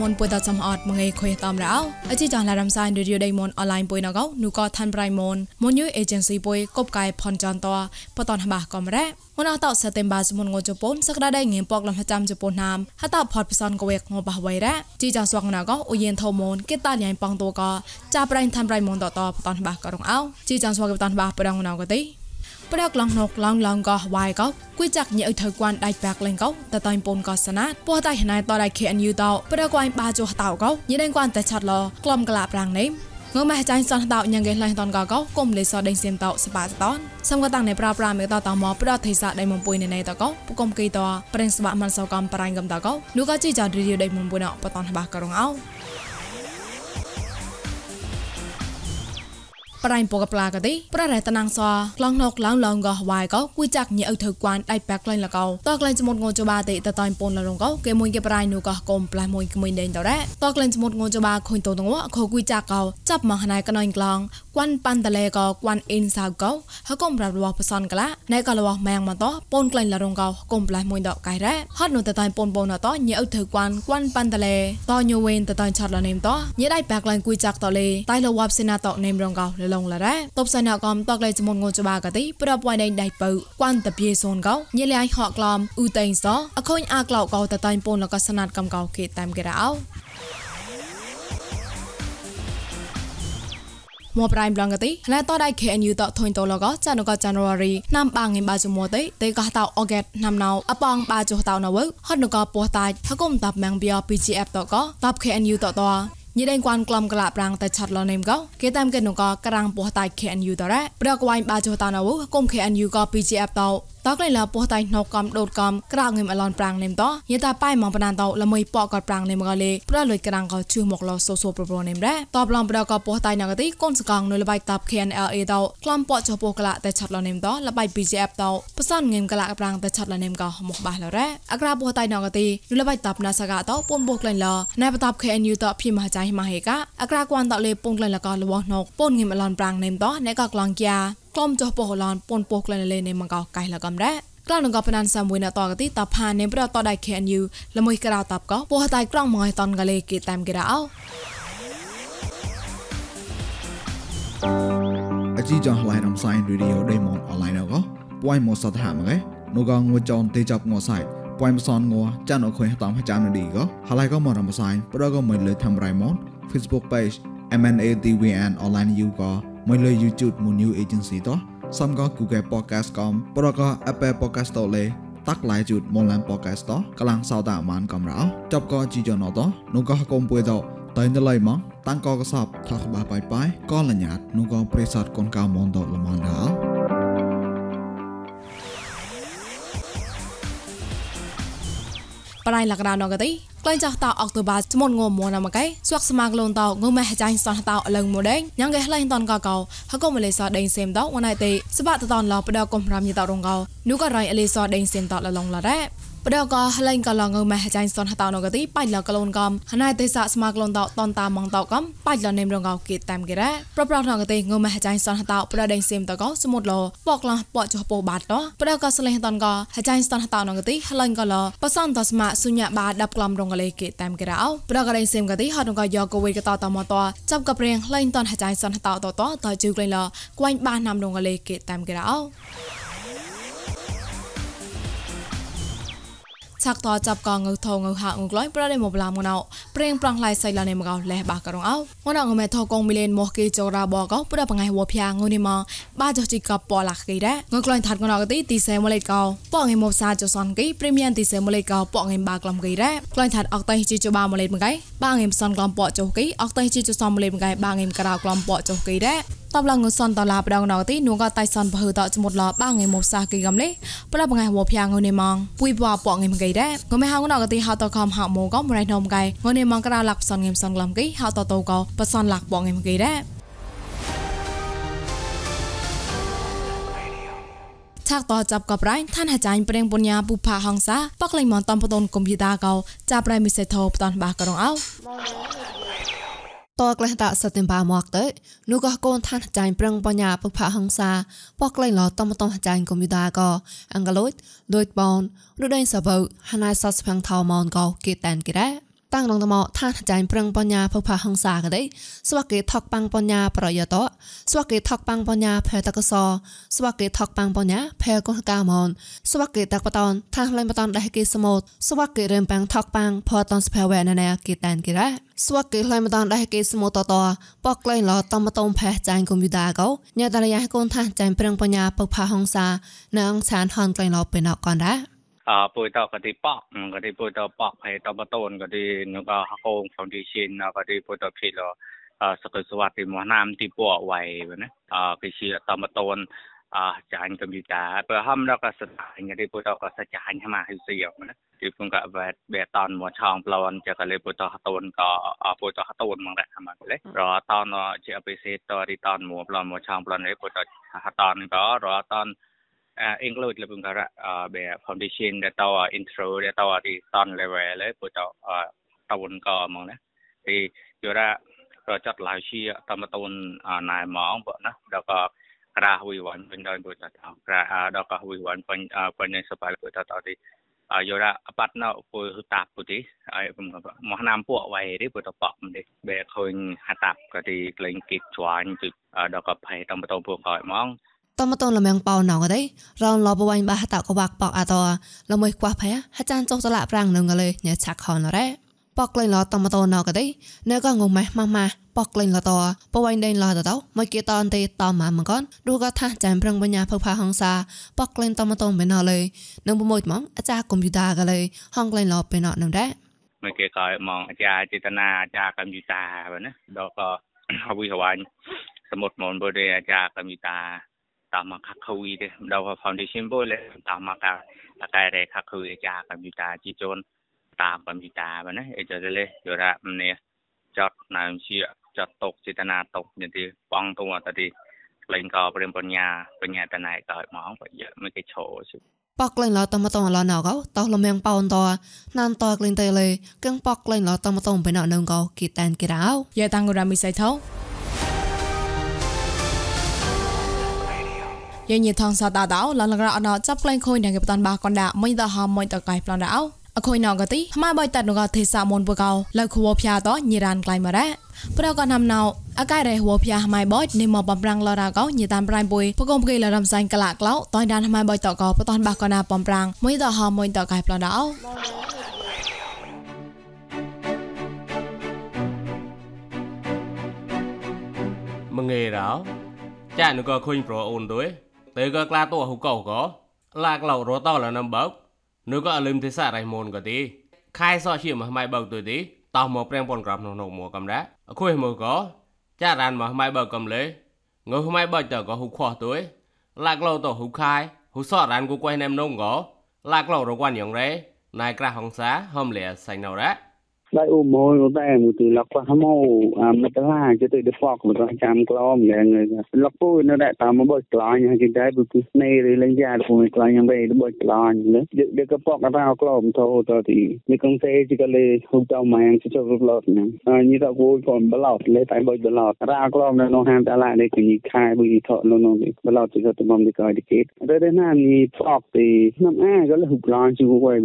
[0.04, 1.74] ុនពុយតសំអត់មងេខុយតាមរោ
[2.10, 7.68] អជីចងឡារំសាយរីឌីយោដេមុនអនឡាញពុយណកោនូក៏ថាន់ប្រៃមុនមុនយូអេเจนស៊ីពុយកົບកាយផនចនត
[8.16, 9.04] បតនបាកំរ៉ា
[9.36, 17.62] មុនអតសតេមបាសមុនងជប៉ុនសក្តាដៃងៀមពកលំចាំជប៉ុនណាមហតផតបសនកវេកងបះវៃរ៉ាជីចងស្វងណកោអ៊ូយេនថោមុនគេតាញ៉ៃប៉ងតូក
[18.14, 20.18] ចាប្រៃថាន់ប្រៃមុនតតបតនបាករងអោ
[20.48, 22.19] ជីចងស្វងបតនបាប្រងណកទេ
[22.73, 24.47] ប្រកឡងណុកឡងឡងក៏វាយកោ
[24.79, 31.73] គួយចាក់ញើថើគួនដៃបាក់លេងកោតតៃពូនក៏សណាតពោះតៃណៃតដៃ KNU តប្រកួយបាចុះតោកោញដេងគួនតែឆាត់ឡ
[32.05, 32.87] ក្លំក្លាប្រាំងនេះ
[33.35, 36.97] ងើម៉ែចាញ់សនតោញ៉ាងកេឡៃតនកកកុំលេសដេញសៀមតោសបាតតន
[37.29, 40.99] សំកតាំងនៃប្រាប្រាមេតតមកប្រថេសាដៃមុំពុយនៅនៃតកពុកុំគីត
[41.33, 45.47] ប្រេងស្បាមិនសកំប្រាញ់កំតកនោះក៏ជីចារីយដៃមុំពុយណបតនបាករងអោ
[49.85, 51.59] ប្រៃពកប្លាកទេប្ររែតណាងស
[51.97, 64.19] ក្លងណកឡងឡងកោវាយកោគួយចាក់ញើអ៊ូធ្វើគួនដៃបាក់ក្លែងលកោតក្លែងចមុតងចបាទេតតៃពនលរងកោគេមួយគេប្រៃនូកោកុំផ្លាស់មួយក្មួយដេញតរ៉តក្លែងចមុតងចបាខុញតងងខគួយចាក់កោចាប់មកណៃកណៃក្លង
[64.55, 66.51] គួនប៉ាន់តលេកោគួនអ៊ីនសៅកោ
[66.87, 74.55] ហកុំប្រាប់របស់បសនកលាណៃកលរបស់ម៉ាំងមកតពនក្លែងលរងកោកុំផ្លាស់មួយដកកៃរ៉ហត់នូតតៃពនពនតញើអ៊ូធ្វើគួនគួនប៉ាន់តលេ
[74.89, 76.29] តញវេនតតៃឆាត់លនេមត
[76.61, 86.25] ញើដៃបាក់ក្លែងគួយចាក់តលេតៃលវ៉ាប់សេណាតនេមរងកោលលងលរ៉តបសណកំតកលេចមុនងចបាកទីប្រពវ៉ៃដៃដៃបើគួនតពីសូនកោញិលៃហកក្លំអ៊ូតេងស
[86.57, 89.69] អខូនអាក្លោកកោតតៃពនលកសណាត់កំកោគេតាមគេរោ
[94.17, 105.81] មកប្រៃប្លងកទីណែតដៃ KNU តធុញតលកចានក January ណាំបាងងិបាជមតេតេកតោអូហ្កេតណាំណៅអប៉ងបាចុះតោណវហត់នកពោះតាច់ហកុំតាប់ម៉ងបៀ PGF តកតាប់ KNU តត
[106.37, 113.69] ញីដេងគួនក្លំក្លាប្រាំងតែឆាត់លនេមកោគេតាមគេនកក្រាំងពោះតៃ KNU តរ៉ាប្រកវ៉ៃបាចុះតាណវគុំ KNU ក PGF តោ
[114.07, 125.53] តកលេឡាពោះតៃណូកំដូតកំក្រៅងឹមអឡនប្រាំងនេមតយេតាប៉ៃម៉ងបណានតល្មួយប៉កតប្រាំងនេមកលេប្រលុយក្រាំងកជឺមកឡសូសូប្រប្រនេមរ៉ាតបឡំប្រកពោះតៃណកទីកូនសកងនៅលបៃតាប់ KNLA ត
[125.83, 128.43] ក្លំប៉ចពោះក្លាតែឆាត់លនេមតលបៃ PGF ត
[128.77, 134.47] បសនងឹមក្លាប្រាំងតែឆាត់លនេមកមកបាសលរ៉ាអក្រាពោះតៃណកទីនៅលបៃតាប់ណាសកតពុនពោះក្លែងល
[134.81, 144.13] ណែបតាប់ KNU តភីមហចៃមហេកាអក្រាគួនតលេពុនក្លែងលកលវណកពុនងឹមអឡនប្រាំងនេមតណែកក្លងគៀ ក្លំចោះពោះឡនពុនពោះក្លែងលេនេមកកៃលកំរ៉ា
[144.47, 147.41] ក្លងនងកបណានសាមួយណតកទីតផានេប្រតដៃ KNU
[147.77, 150.79] ល្មួយក្រៅតាប់កពោះតៃក្រងមកឲ្យតនកលេគេតាមគេរោ
[155.37, 157.73] អជីចងឡៃរំសាយរីឌីអូដេម៉ុនអនឡាញក
[158.21, 159.15] ពួយមកសតហាមកែ
[159.55, 160.97] នូកងងួចនទេចាប់ងសៃ
[161.39, 161.95] ពួយមសនង
[162.29, 163.57] ចានអខុយតាមចាំនឌីក
[163.89, 166.13] ហឡៃក៏មករំសាយប្រក៏មិនលើធ្វើរៃម៉ុន
[166.51, 167.15] Facebook page
[167.59, 171.37] MNATVN online you ក៏ មិនលើ YouTube មួយ new agency តោះ
[171.79, 174.85] សំក៏ Google Podcast កំប្រក៏ Apple Podcast តលេ
[175.27, 178.19] តាក់ឡៃជូតមនឡាន Podcast តកលាំងសោតាមានកំរោ
[178.53, 179.39] ចប់ក៏ជីយ៉ណត
[179.75, 180.51] នោះក៏កុំពួយត
[180.97, 186.70] តែនៅឡៃមកតាំងក៏កសបថាក្បាបាយបាយក៏លញ្ញាតនោះក៏ប្រេសតកូនកៅមនតលមនដល់
[192.47, 193.29] ប្រៃលកដានងកទី
[193.63, 199.55] ក្លែងចាស់តោអុកតូបាចមុនងមណាមកែស្វាក់ស្មាក់លូនតោងម៉ែចាញ់សោះតោអលឹងមួយដេញញ៉ាងកែလှៃតនកកោ
[199.91, 203.55] ហកុំលេសដេញសេមតោវណៃទេសបាតតនឡបដកុំរាមយតរងកោ
[203.89, 205.79] នូក៏រៃអលេសដេញសេមតោលឡងឡរ៉ា
[206.25, 216.73] បដកហលែងកឡងម៉ែចាញ់សនហតនកទីបាច់លកលូនកំហណៃទេសស្មាក្លូនតតនតាមងតកំបាច់លនេមរងកគេតាមគេរ៉ាប្រប្រណកទីងម៉ែចាញ់សនហតប្រដេងសេមតកសមុតល
[217.07, 219.45] បកឡបចុះពោបាតតបដកសលេងតនក
[219.75, 221.33] ហចាញ់សនហតនកទីហលែងកល
[221.63, 226.93] បសនតស្មាសុញបាដាប់ក្លំរងលេគេតាមគេរ៉ោប្រកដេងសេមកទីហតងកយកវេកតតមត
[227.31, 229.97] ចាប់កព្រៀងលែងតនហចាញ់សនហតតតតជឺក្លែងល
[230.39, 232.80] គួយបាណាំរងលេគេតាមគេរ៉ោ
[236.63, 239.35] ឆាក់តចាប់កងងើថងើហាងក្លែងប្រដេមកឡាមងណៅ
[239.75, 245.61] ព្រៀងប្រងឡៃសៃឡានេមកោលេបាករងអោងណៅងមេថកងមីលេនមកគេចរាបកោប្រដបងៃវភៀងងនីមក
[246.01, 249.21] បាចជីកបលាក់គេដែរងើក្លែងថាត់ងណៅទីទីសេមលេកោ
[249.53, 254.71] ប៉ងៃមកសាចសនគេព្រីមៀមទីសេមលេកោប៉ងៃបាក្លំគេដែរក្លែងថាត់អកតៃជីចបាមលេមកៃ
[255.03, 263.67] បាងៃសនក្លំប៉ចុះគេអកតៃជីចសំលេមកៃបាងៃក្រៅក្លំប៉ចុះគេដែរ តបឡងសនតឡាបដងណៅទីនួងក៏តៃសនបើតចមុតឡបាងៃមកសាគីកំលេ
[264.13, 273.17] ប្រឡងងៃវភៀងងនីម៉ងពុយបបប៉ងៃមកៃដែរងមេហងណៅក៏ទីហៅតខំហៅមកក៏មរៃណំកៃងនីម៉ងក្រៅលាក់សនងឹមសនក្លំគីហៅតតក៏បសនលាក់បងងៃមកៃដែរ
[278.09, 282.73] ឆាក់តចាប់កប្រៃឋានហចាញ់ប្រេងបុញ្ញាពុផាហងសាប៉កលេងមនតំបតនកុំព្យូទ័រកោ
[283.11, 285.80] ចាប់ប្រៃមិសេថោបតនបាករងអោ
[286.79, 288.25] តក្លេះតាសតិមបាមកទៅ
[288.71, 291.11] នោះក៏កូនឋានចាញ់ប្រឹងបញ្ញាពុផហង្សា
[291.59, 293.49] បកក្លែងឡតំតំចាញ់កុំព្យូទ័រក៏
[293.93, 294.31] អង្កលូច
[294.75, 295.21] ដូចបន
[295.63, 296.15] ឬដេញសបើ
[296.49, 301.81] ហណៃសស្ផាំងថោមនក៏គេតានគេដែរ តាំងរងតមថាចាញ់ប្រឹងបញ្ញាភផាហងសាកដេ
[302.29, 303.95] ស្វាកេថកប៉ាំងបញ្ញាប្រយត
[304.51, 306.13] ស្វាកេថកប៉ាំងបញ្ញាភែតកស
[306.75, 308.89] ស្វាកេថកប៉ាំងបញ្ញាភែកុកាមន
[309.31, 311.59] ស្វាកេតកបតនថាលែងបតនដេះគេសមុត
[311.89, 315.07] ស្វាកេរឹមប៉ាំងថកប៉ាំងផតនស្ភវែណណែគេតានគេរ៉ា
[315.45, 317.13] ស្វាកេលែងបតនដេះគេសមុតតត
[317.65, 319.87] បកលែងឡតំបតុំភែចាញ់កុំព្យូទ័រកោ
[320.19, 322.65] ញ៉ាតរយ៉ាកូនថាចាញ់ប្រឹងបញ្ញាភផាហងសា
[323.15, 325.10] នៅអងឆានហនក្លែងឡពេលណកនរ៉ា
[325.49, 326.59] អពុយតកទីប៉ក
[327.05, 328.83] ទីពុយតប៉កហើយតបតូនក៏ទី
[329.13, 331.61] នឹងក៏ហកង foundation ក៏ទីពុយតភីល
[332.43, 334.13] សកលសវត្តទីមណាមទីពួរໄວ
[334.61, 336.17] ណាអគឺជាតបតូន
[336.75, 336.79] អ
[337.13, 340.97] ចាញ់កុំព្យូទ័របើហំដល់ក៏ស្ដាញទីពុយតក៏សចាញ់ហ្មាហិសៀ
[341.27, 345.11] ណាទីពុងក៏បែតបែតនមកឆងប្លន់ចកលេពុយតហតូនក៏
[345.59, 350.59] ពុយតហតូនមកដែរហ្មាលេរតនជាអពិសេតរីតនមកប្លន់មកឆងប្លន់នេះពុយត
[351.03, 352.27] ហតនក៏រតន
[353.01, 357.33] uh, include lebih kara uh, be foundation dia tahu uh, intro dia tahu di ton
[357.33, 358.67] level le puto uh,
[359.09, 359.95] tahun ko mong ne
[360.45, 360.69] thì
[361.01, 361.37] jura
[361.85, 365.19] project lai chi tamatun uh, nai mong bo na da ka
[365.75, 368.87] kra hui wan pen doi bu ta ta kra da ka hui wan pen
[369.17, 370.33] pen ne sapai bu ta ta di
[370.93, 372.99] uh, jura apat na pu hu ta pu ti
[373.35, 376.53] ai pum ka mo nam pu wai ri pu ta pa m de be khoi
[376.85, 378.87] hatap ka di kleng kit chuan tu
[379.33, 382.61] da ka phai tamatun pu ko mong តមតន លមៀងប៉ោណងកដេ
[383.03, 384.73] រងលបវ៉ៃបាហតកវាក់ប៉កអត
[385.31, 388.45] លមួយខ្វះផែហាចានចុះតឡាប្រាំងនឹងកលេញឆាក់ខនរ៉េ
[388.99, 390.25] ប៉កលេងលតមតនណកដេ
[390.71, 391.65] នៅក៏ងងម៉េះម៉ាម៉ា
[391.97, 392.51] ប៉កលេងលត
[392.93, 397.51] បវ៉ៃដេញលតតមកគេតនទេតម៉ាមកនរូក៏ថាចាំប្រឹងបញ្ញាភឹកផាហងសា
[397.99, 399.19] ប៉កលេងតមតនបេណលេ
[399.67, 401.39] នឹងប្រមួយមកអាចារ្យកុំព្យូទ័រកលេ
[401.75, 402.89] ហងលេងលបេណនឹងដែរ
[403.43, 406.01] មកគេក៏មកអាចារ្យចេតនាអាចារ្យកុំព្យូទ័
[406.33, 407.09] រណាដល់ក៏
[407.65, 408.17] ហវិហវាញ
[408.91, 410.90] សមុទ្រមនបរិអាចារ្យកុំព្យូទ័រ
[411.31, 414.33] utama khakhui de dawa foundation bo le utama ka
[414.83, 416.99] akai re khakhui cha computer chi chon
[417.59, 420.09] ta computer ba na e jor le jora mne
[420.75, 421.55] chot nam chi
[421.95, 424.47] chot tok chetana tok ni ti bong tu ta ti
[425.13, 426.05] លែងក៏ព្រមបញ្ញា
[426.41, 428.45] បញ្ញាតណៃក៏មកបើយកមិនគេឈោ
[429.19, 431.55] ប៉កលែងឡតមតងឡណៅកោតោះលមៀងប៉ោនត
[432.17, 433.07] ណានតក្លែងតេលេ
[433.45, 436.05] កឹងប៉កលែងឡតមតងបែណៅនងកោគីតានគេរោ
[436.39, 437.29] យេតាំងរ៉ាមីសៃថោ
[441.77, 446.29] យញីថងសតតោលលករអណចាប់ក្លែងខូនយ៉ាងបតនបាកនដាមិនដហមមិនតកៃប្លនដោ
[446.77, 451.07] អខូនណកទីម៉ែបៃតនកទេសមុនបកោលខវភ័តញីរានក្លែងមរ៉ា
[451.57, 452.21] ប្រកណាំណៅ
[452.59, 461.17] អកាយរៃហួភះម៉ៃបោចនិមបំប្រាំងលរកោញីតាមប្រៃបុយបកុំគេលរំសាញ់ក្លាក្លោតនដានម៉ៃបោចតកោបតនបាកណាបំប្រាំងមួយដហមមួយតកៃប្លនដោ
[468.57, 469.09] មងេរោ
[469.99, 472.99] ចានក៏ខុញប្រអូនដូច ទៅក៏ក្លាតោហុកោក៏
[473.63, 474.89] ឡាក់ឡោរតលនំបោក
[475.51, 476.97] ぬក៏អលឹមទេសារៃមូនក៏ទី
[477.59, 478.97] ខៃសោជាមកម៉ៃបោកទៅទី
[479.35, 481.95] តោះមកព្រៀងប៉ុនក្របក្នុងនោះមកកំដែរអខុយមកក៏
[482.61, 483.81] ចារានមកម៉ៃបោកកំលេ
[484.51, 485.93] ងើម៉ៃបោកតក៏ហុខោះទៅ
[486.65, 487.53] ឡាក់ឡោទៅហុខៃ
[487.95, 489.33] ហុសរានគូគួយណែមនងក៏
[489.91, 490.89] ឡាក់ឡោរកវ៉ាន់យ៉ាងរ៉េ
[491.41, 493.29] ណៃក្រាហងសាហំលេសៃណៅរ៉ា
[493.97, 495.95] ដៃអ៊ូម៉ូយតែមួយទីលកខ្មោ
[496.41, 499.05] អាមកឡាជទៅដេហ្វកមកចាំក្លមយ៉ាង
[499.63, 504.81] លកពូនៅតែតាមមកបោះក្លាញ់គេតែពុគស្នេរលេងយ៉ាពុយក្លាញ់យ៉ាងវិញបោះក្លាញ់លើ
[505.19, 506.99] ដេកពកថាក្លមទៅទៅទី
[507.31, 515.55] នេះកងសេជីកលេហុកតម៉ាងជិះរត់ឡត់ណាអញទៅគួយផងបឡោតលេតែបោះបឡោតរាក្លមនៅក្នុងហានតាឡានេះគឺខែបុយថលនោះ
[515.87, 517.19] បឡោតជិះទៅមកទីកយទីគេ
[517.63, 518.89] តែណានេះផកទី
[519.23, 520.79] ណាំអាក៏លហុកក្លាញ់ជួយវិញ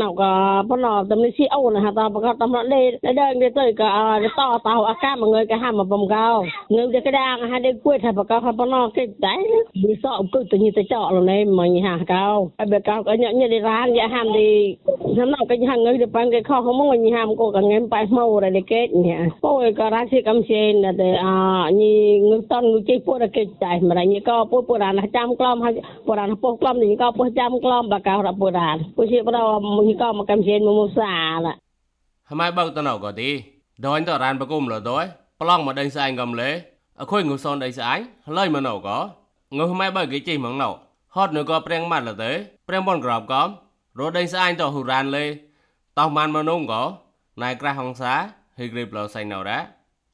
[0.00, 0.08] no
[0.62, 1.02] tau ka ri lu no ko kau no tau de ni ta ta de ade
[1.02, 1.22] den kra ka ni ham de hu kwit e ba no ka po no tam
[1.22, 4.18] ni si au na ha ta ba ka tam de de den de toi ka
[4.22, 7.10] de to tau a ka ma ngai ka ham ma bom gao ngai de ka
[7.10, 9.42] dang ha de kwit ha ba ka ha po no ke dai
[9.74, 12.78] ni so ku tu ni ta cho lo nei ma ni ha cao ai be
[12.80, 14.76] cao ka nya nya de ran ya ham de
[15.16, 17.60] nam no ka hang ngai de pan ke kho ho mo ni ham ko ka
[17.60, 19.10] ngem pa mo ra de ke ni
[19.42, 21.32] po ka ra si kam se na de a
[21.78, 24.74] ni ngai ton ngai ke po ra ke dai ma ra ni ko po po
[24.82, 25.70] ra na cham klom ha
[26.06, 28.78] po ra na po klom ni ko po cham klom ba ka ra po ra
[28.96, 29.42] po si po ra
[29.82, 29.94] ni
[30.52, 31.10] ko ma kam se mo mo sa
[31.44, 31.52] la
[32.28, 33.30] ហម៉ៃបើកតណៅក៏ទី
[33.86, 35.04] ដនតរានបកុំលដោយ
[35.40, 36.50] ប្លង់មកដេញស្អាញកំលេ
[37.00, 38.98] អខុយងុសនដេញស្អាញហើយមកណៅក៏
[39.56, 40.68] ងើហម៉ៃបើកគេជិះមកណៅ
[41.14, 42.32] ហត់នៅក៏ព្រៀងម៉ាត់លទៅ
[42.68, 43.48] ព្រៀងបនក្របកំ
[43.98, 45.24] រដេញស្អាញតហ៊ូរ៉ានលេ
[45.98, 46.82] តោះបានមកនងក៏
[47.42, 48.12] ណៃក្រាស់ហងសា
[48.58, 49.58] ហេក្រីប្លោសៃណៅរ៉ា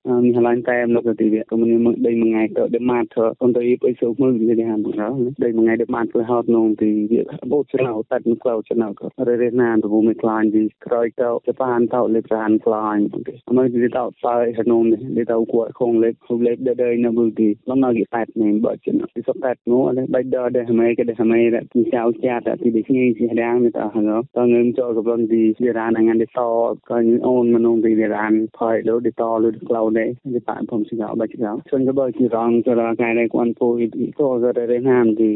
[0.08, 3.06] mi halan tay em lo ke tivi ko mun mun dai mangai to de mat
[3.14, 5.08] to kon to ipo so mu ni de han ra
[5.42, 7.18] dai mangai de mat ko hot nong ti vi
[7.50, 10.50] bo chana o tat nu klau chana ko re re na to bu me klan
[10.54, 13.04] ji kroi to je pan to le plan klan
[13.58, 16.88] ma di to pa ha nong de to ko khong le khu le de de
[17.04, 20.02] na bu ti lo na gi pat ne bo chana ti so tat no ale
[20.16, 22.74] bai da de ha mai ke de ha mai ra ti chao cha ta ti
[22.78, 25.76] de ni si dang ni ta ha no to ngem cho ko bon di di
[25.80, 26.48] ran ngan de to
[26.88, 29.86] ko ni on ma nong ti de ran phai lo de to lo de klau
[29.97, 29.97] ដែរវាបានผมសិកោបាច់កោ
[31.70, 33.68] ជន់ក៏បើជារងទៅរកថ្ងៃនេះគាត់ពូ
[34.18, 35.30] ក៏ក៏រេហាមទី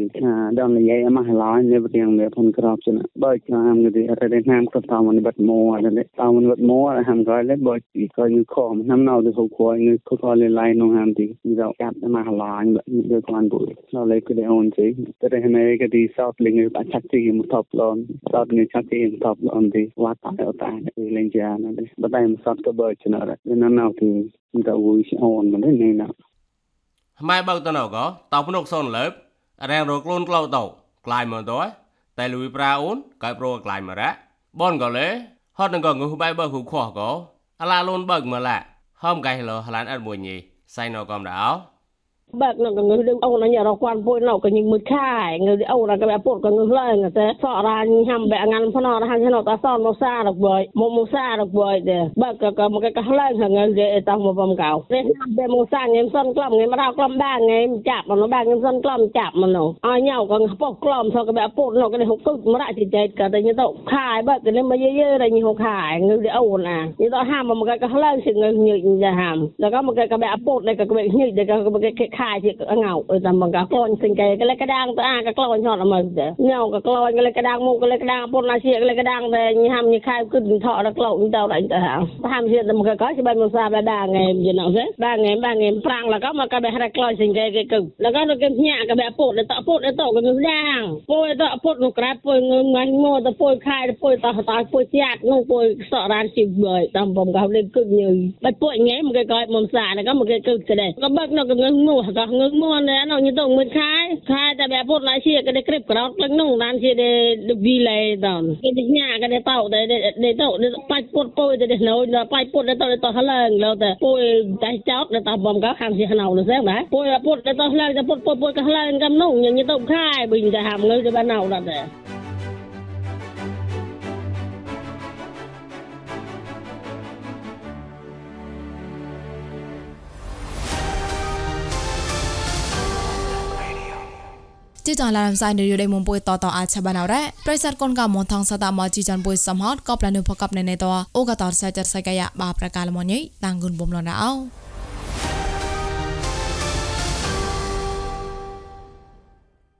[0.57, 3.89] ដល់និយាយមកឡយនេះព្រៀងវាผมក្របជន់បើចាមគឺ
[4.33, 6.79] រេហាមក៏តាមមិនបាត់មួអត់ទេតាមមិនបាត់មួ
[7.09, 7.75] ហាមក៏លេបើ
[8.17, 10.33] ក៏យូខំណាំណៅទៅហូគួយនេះក៏ក៏
[24.53, 26.23] លេឡៃនងហាមទីវាកាប់មកឡយបើគាត់ពូដល់លេគឺអូនទីតែហមេក៏ទីសោតលិងបាច់ឆាក់ទីមកថប់ឡនសោតនេះឆាក់ទីមកថប់ឡនទីវត្តតែអត់តែលេងជាណាទេបើតែមកសោតក៏បើជន់អត់ណាំណៅទី ta vui on mà đấy này nào
[27.13, 29.11] ហម៉ៃបើកតណៅក៏តោភ្នុកសូនលើប
[29.69, 30.63] រាំងរក្លូនក្លោតោ
[31.05, 31.59] ក្លាយមកតោ
[32.17, 34.09] តែលុយប្រាអូនកាយប្រក្លាយមករ៉ា
[34.61, 35.07] បនក៏លេ
[35.57, 37.09] ហត់នឹងក៏ងុះបៃបើហ៊ូខោះក៏
[37.61, 38.57] អាឡាលូនបើកមកឡា
[39.03, 40.35] ហមកៃឡូហឡានអត់មួយញី
[40.75, 41.72] សៃណកំដៅ
[42.33, 45.39] bạc nó người đi ông nó nhà nó quan, bôi nó cái những mực khai
[45.39, 48.29] người đi ông là cái bé bột, cái người lên người ta sợ ra nhầm
[48.29, 51.35] bé ngăn phân nó hàng nó ta son nó xa được bởi một một xa
[51.37, 54.33] được bởi để bạc cái cái một cái cái lên hàng người dễ tao một
[54.33, 57.39] vòng cầu nên năm bé một xa, ngày sân clam ngày mà đau clam ba,
[57.39, 59.73] ngày chạm mà nó ba, ngày sân clam chạm mà nó.
[59.81, 62.59] Ai nhau cái bột clam sau cái bé bột nó, cái này hụt cực mà
[62.59, 65.31] lại chỉ chết, cả tới như tao khai bạc cái này mà dễ dễ đây
[65.31, 68.19] như hụt khai người đi ông nè như tao ham mà một cái cái lên
[68.25, 71.09] thì người nhịn ra ham rồi có một cái cái bé bột này, cái cái
[71.09, 71.45] nhịn, cái
[71.81, 72.07] cái cái
[72.45, 81.95] ជាងៅអើតាមកាក្លូនសិងគេកលេកដាងទៅអាកាក្លូនហត់អមញៅកាក្លូនកលេកដាងមុខកលេកដាងពុនអាជាកលេកដាងតែញហាំញខែគឺថោដល់ក្លោកទៅដល់ទៅហៅ
[82.31, 96.65] ហាំជាតាមកាកោច្បាស់មកសាបដាងឯងយល់អត់ទេបងឯងបងឯងប្រាំងលកមកកាបេះរកក្លោនសិងគេគេគឺលកនៅគេញាក់កាបេះពុតតពុតតកនឹងដាងពុយតពុតនោះក្រាតពុយងើមងាញ់មកតពុយខែតពុយតតពុយជាតនោះពុយសក់រានជីវ
[96.97, 98.09] តាមបំកោលេគឺញើ
[98.43, 107.10] បាច់ពុយញ៉េមកគេកោឲ្យមុំសាហ្នឹងក៏មកគេគឺគេដែរក៏បើកនៅកងើមនោះក៏ងើមួនដែរនោះញទៅមិនខាយខាយតែបែពុតឡាជាក៏ได้คลิปក្រោតលឹងនោះបានជាได้
[107.64, 109.80] វីលេដល់គេញ៉ាក៏ได้តោได้
[110.22, 110.48] ได้តោ
[110.90, 111.96] បាច់ពុតពុយទៅណូ
[112.32, 112.74] បាច់ពុតទៅ
[113.04, 114.20] ទៅហឡើងលើតែពុយ
[114.64, 121.80] តែចោតទៅបំកខាងជាណៅនោះដែរពុយពុតទៅហឡើងទៅពុតពុតពុយក៏ហឡើងកំនោះញទៅខាយវិញតែហាំងើទៅបានណៅដល់ដែ
[134.87, 140.85] ជីចានឡាមសៃនៅយដេមុំពុយតតអាចបានអរ៉ាប្រិស័តកូនកមថងសតាមកជីចានពុយសំហតក៏ផ្លានុផកបនៅនៃត
[141.15, 144.31] អូកតរសៃចរសៃកាយបាប្រកាលមញីតាំងគុនបំលនអោ